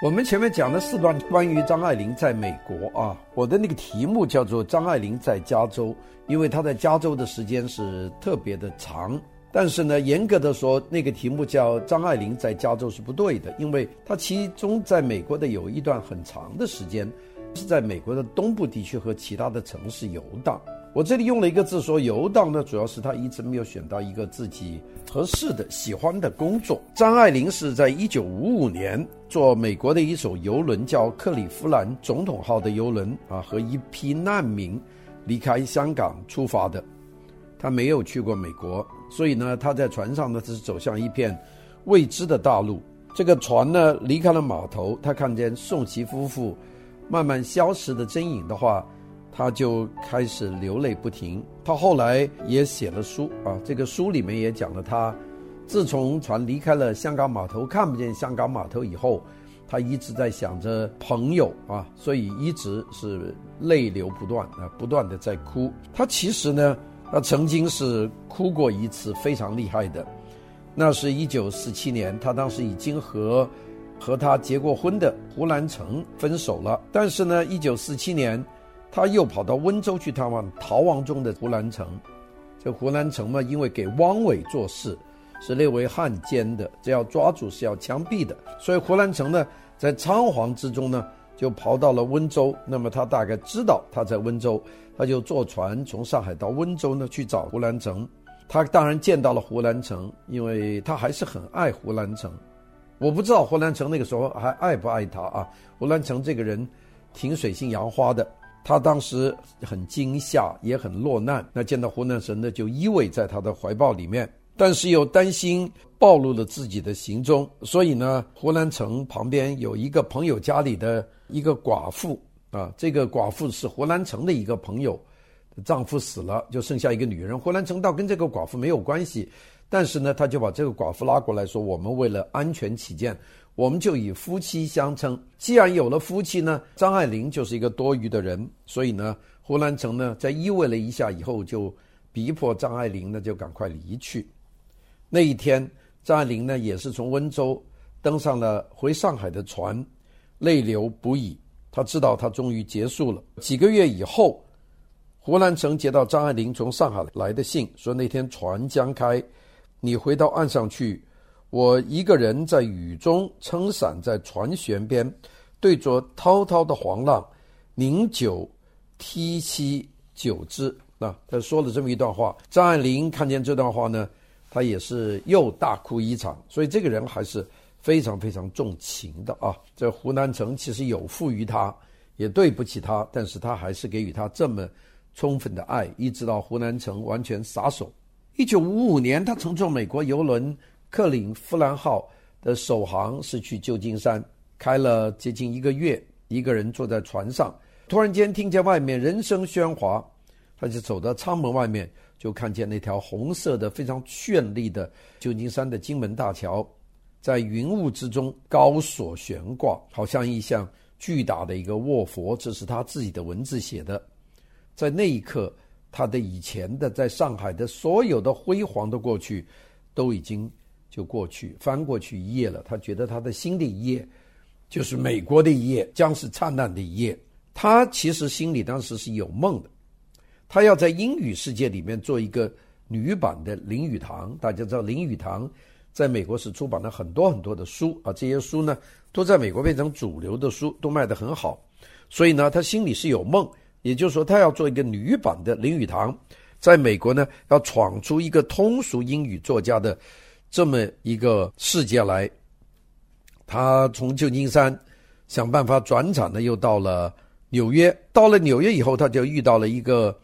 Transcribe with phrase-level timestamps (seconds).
[0.00, 5.92] 我们前面讲的四段关于张爱玲在美国啊，我的那个题目叫做张爱玲在加州，
[6.28, 9.20] 因为她在加州的时间是特别的长。
[9.50, 17.10] 但是呢，严格的说，那个题目叫张爱玲在加州是不对的，因为她其中在美国的有一段很长的时间
[17.54, 20.60] 是在美国的东部地区和其他的城市游荡。
[20.94, 26.80] 我这里用了一个字说游荡呢，主要是他一直没有选到一个自己合适的、喜欢的工作。
[26.94, 34.80] 张爱玲是在一九五五年坐美国的一艘游轮，叫克里夫兰总统号的游轮啊，和一批难民
[35.24, 36.82] 离开香港出发的。
[37.58, 41.38] 他没有去过美国，所以呢，他在船上呢，只是走向一片
[41.84, 42.82] 未知的大陆。
[43.14, 46.56] 这个船呢，离开了码头，他看见宋琦夫妇
[47.08, 48.84] 慢慢消失的身影的话。
[49.38, 51.40] 他就开始流泪不停。
[51.64, 55.14] 他后来也写了书啊，这个书里面也讲了他，
[55.64, 59.22] 自从船离开了香港码头，看不见香港码头以后，
[59.68, 65.72] 他一直在想着朋友啊，所以一直是泪流不断啊，不断的在哭。
[65.94, 66.76] 他其实呢，
[67.12, 70.04] 他曾经是哭过一次，非常厉害的。
[70.74, 73.48] 那是一九四七年，他当时已经和
[74.00, 78.44] 和他结过婚的胡兰成分手了，但是呢，一九四七年。
[78.90, 81.86] 他又跑到温州去探望逃亡中的胡兰成。
[82.58, 84.98] 这胡兰成嘛，因为给汪伪做事，
[85.40, 88.36] 是列为汉奸的，只要抓住是要枪毙的。
[88.58, 92.52] 所以胡兰成呢，在仓皇之中呢，就跑到了温州。
[92.66, 94.60] 那么他大概知道他在温州，
[94.96, 98.06] 他就坐船从上海到温州呢去找胡兰成。
[98.48, 102.32] 他当然见到了胡兰成，因为他还是很爱胡兰成。
[102.98, 105.48] 我不知道胡兰成那个时候还爱不爱他啊？
[105.78, 106.68] 胡兰成这个人
[107.14, 108.26] 挺水性杨花的。
[108.68, 111.42] 他当时很惊吓，也很落难。
[111.54, 125.00] 那见到胡兰成呢，就依偎在他的怀抱里面，但是又担心暴露了自己的行踪，所以呢，胡兰成旁边有一个朋友家里的一个寡妇啊，这个寡妇是胡兰成的一个朋友，
[125.64, 127.38] 丈夫死了，就剩下一个女人。
[127.38, 129.26] 胡兰成倒跟这个寡妇没有关系，
[129.70, 133.18] 但是呢，他就把这个寡妇拉过来说：“我们为了安全起见。”
[133.58, 135.20] 我们就以夫妻相称。
[135.36, 141.74] 既然有了夫妻呢，张爱玲就是一个多余的人，所以呢，胡兰成呢在依偎了一下以后，就
[142.12, 144.24] 逼迫张爱玲呢就赶快离去。
[145.08, 145.68] 那一天，
[146.04, 147.60] 张爱玲呢也是从温州
[148.00, 149.84] 登上了回上海的船，
[150.38, 151.36] 泪流不已。
[151.72, 153.20] 她知道她终于结束了。
[153.40, 154.40] 几个月以后，
[155.18, 159.20] 胡兰成接到张爱玲从上海来的信，说那天船将开，
[159.80, 161.02] 你回到岸上去。
[161.50, 165.10] 我一个人在雨中撑伞，在船舷边，
[165.60, 167.26] 对着滔滔的黄浪，
[167.76, 168.46] 饮酒，
[168.98, 170.76] 涕泣久之。
[170.98, 172.36] 那他说了这么一段话。
[172.50, 174.06] 张爱玲看见这段话呢，
[174.50, 176.38] 她也是又大哭一场。
[176.50, 177.46] 所以这个人还是
[177.80, 179.56] 非常非常重情的啊。
[179.74, 181.74] 这胡兰成其实有负于他，
[182.16, 184.68] 也对不起他，但是他还是给予他这么
[185.14, 187.90] 充分的爱，一直到胡兰成完全撒手。
[188.36, 190.54] 一九五五年，他乘坐美国邮轮。
[190.90, 192.08] 克林夫兰号
[192.40, 194.24] 的首航是去旧金山，
[194.58, 197.54] 开了接近一个月，一个人坐在船上，
[197.88, 200.04] 突然间听见外面人声喧哗，
[200.56, 204.90] 他就走到舱门外面，就看见那条红色的、非常绚丽的
[205.20, 206.66] 旧金山的金门大桥，
[207.20, 210.66] 在云雾之中高耸悬挂，好像一项
[210.98, 212.34] 巨大的一个卧佛。
[212.36, 214.02] 这是他自己的文字写的。
[214.74, 215.54] 在那一刻，
[215.92, 219.46] 他的以前的在上海的所有的辉煌的过去，
[219.92, 220.50] 都已经。
[220.90, 224.06] 就过去翻过去一页了，他觉得他的新的一页
[224.68, 227.18] 就是美国的一页，将是灿烂的一页。
[227.54, 229.70] 他其实心里当时是有梦的，
[230.48, 232.52] 他要在英语世界里面做一个
[232.86, 234.36] 女版的林语堂。
[234.40, 235.50] 大家知道林语堂
[235.92, 238.78] 在美国是出版了很多很多的书啊，这些书呢
[239.12, 241.60] 都在美国变成主流的书，都卖得很好。
[242.08, 243.48] 所以呢，他心里是有梦，
[243.82, 246.16] 也就是说，他要做一个女版的林语堂，
[246.58, 249.98] 在美国呢要闯出一个通俗英语作家的。
[250.50, 252.28] 这么一个世界来，
[253.46, 254.76] 他从旧金山
[255.26, 257.14] 想办法转场呢，又到了
[257.50, 257.96] 纽约。
[258.12, 260.18] 到了纽约以后，他就遇到了一个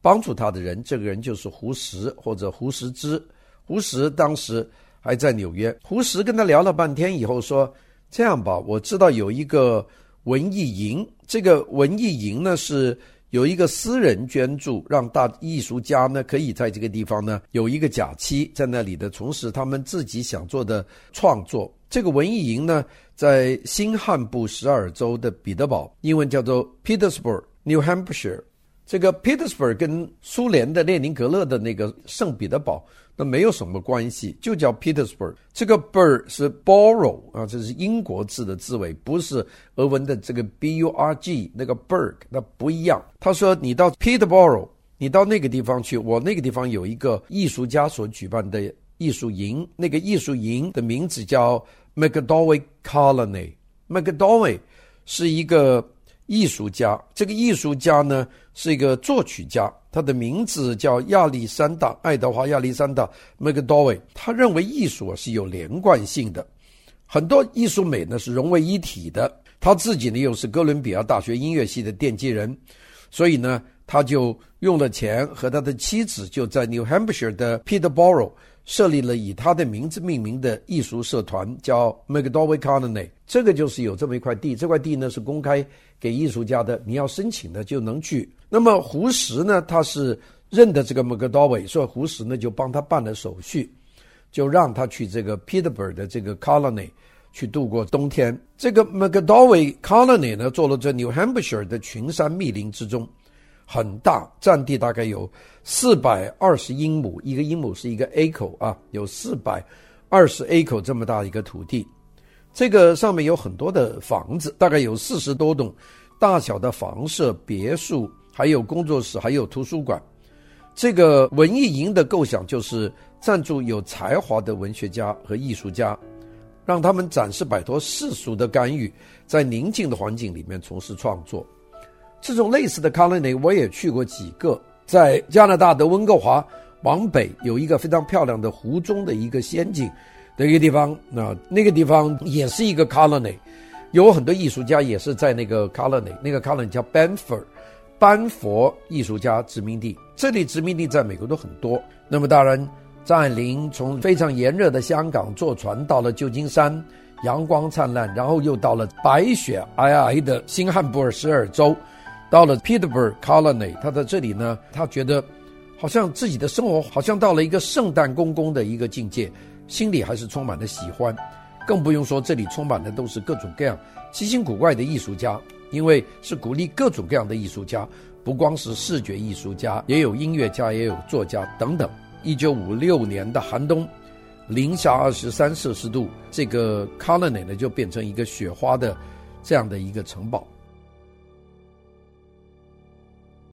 [0.00, 3.22] 帮助他的人，这个人就是胡适或者胡适之。
[3.64, 4.68] 胡适当时
[5.00, 7.72] 还在纽约，胡适跟他聊了半天以后说
[8.10, 9.86] ：“这样吧，我知道有一个
[10.24, 12.98] 文艺营，这个文艺营呢是。”
[13.30, 21.72] 有一个私人捐助，让大艺术家呢可以在这个地方呢有一个假期，在那里的从事他们自己想做的创作。
[21.88, 22.84] 这个文艺营呢，
[23.14, 28.42] 在新汉布什尔州的彼得堡，英文叫做 Petersburg, New Hampshire。
[28.86, 32.86] 这个 Petersburg 跟苏联的列宁格勒的那个圣彼得堡
[33.16, 35.34] 那没有什么关系，就叫 Petersburg。
[35.52, 39.44] 这个 bur 是 borough 啊，这是英国字的字尾，不是
[39.74, 43.02] 俄文的这个 b u r g 那个 burg，那不一样。
[43.18, 44.68] 他说你到 Peterborough，
[44.98, 51.64] 你到那个地方去，我那个地方有一个艺术家所举办的艺术营，那个艺术营的名字叫
[51.96, 53.52] McDowell Colony。
[53.88, 54.60] McDowell
[55.06, 55.84] 是一个。
[56.26, 63.04] 艺术家，这个艺术家呢是一个作曲家，他的名字叫亚历山大·爱德华·亚历山大·
[63.38, 64.00] 麦克多维。
[64.12, 66.46] 他认为艺术啊是有连贯性的，
[67.06, 69.40] 很多艺术美呢是融为一体的。
[69.58, 72.56] 他自己呢又是哥伦比亚大学音乐系的奠基人，
[73.10, 78.32] 所以呢他就用了钱和他的妻子就在 New Hampshire 的 Peterborough
[78.66, 83.08] 设立了以他的名字命名的艺术社团，叫 McDowell Colony。
[83.24, 85.64] 这个就是有这么一块地，这块地呢是公开
[85.98, 88.28] 给艺术家的，你要申请的就能去。
[88.48, 90.18] 那么胡适呢，他是
[90.50, 93.72] 认得这个 McDowell，所以胡适呢就帮他办了手续，
[94.32, 96.90] 就让他去这个 Peterborough 的这个 Colony
[97.32, 98.36] 去度过冬天。
[98.58, 103.08] 这个 McDowell Colony 呢，坐落在 New Hampshire 的群山密林之中。
[103.66, 105.28] 很大，占地大概有
[105.64, 109.62] 四百二十英亩，一个英亩是一个 acre 啊，有四百
[110.08, 111.86] 二十 acre 这么大一个土地。
[112.54, 115.74] 这个上面有很多的房子，大概有四十多栋
[116.18, 120.00] 大小的房舍、别墅，还有工作室，还有图书馆。
[120.74, 122.90] 这个文艺营的构想就是
[123.20, 125.98] 赞助有才华的文学家和艺术家，
[126.64, 128.90] 让他们暂时摆脱世俗的干预，
[129.26, 131.46] 在宁静的环境里面从事创作。
[132.20, 136.44] 这种类似的 colony 我也去过几个，在加拿大的温哥华
[136.82, 139.90] 往北有一个非常漂亮的湖中的一个仙境
[140.36, 143.34] 的一个地方，那那个地方也是一个 colony，
[143.92, 147.40] 有很多艺术家也是在那个 colony，那个 colony 叫 Banff，
[147.98, 149.96] 班佛艺术家殖民地。
[150.14, 151.80] 这里殖民地在美国都很多。
[152.08, 152.68] 那么当然，
[153.04, 156.84] 张爱玲从非常炎热的香港坐船到了旧金山，
[157.24, 161.74] 阳光灿烂，然后又到了白雪皑皑的新罕布尔什尔州。
[162.30, 165.24] 到了 Peterborough Colony，他在这里呢，他觉得
[165.78, 169.30] 好像自己的生活好像到了一个圣诞公公的一个境界，
[169.68, 171.14] 心里还是充满了喜欢，
[171.66, 173.78] 更不用说这里充满的都是各种各样
[174.12, 175.40] 奇形古怪的艺术家，
[175.70, 177.86] 因为是鼓励各种各样的艺术家，
[178.24, 181.88] 不光是视觉艺术家，也有音乐家，也有作家等等。
[182.22, 183.86] 一九五六年的寒冬，
[184.48, 188.96] 零下二十三摄氏度，这个 Colony 呢就变成一个雪花的
[189.44, 190.44] 这样的一个城堡。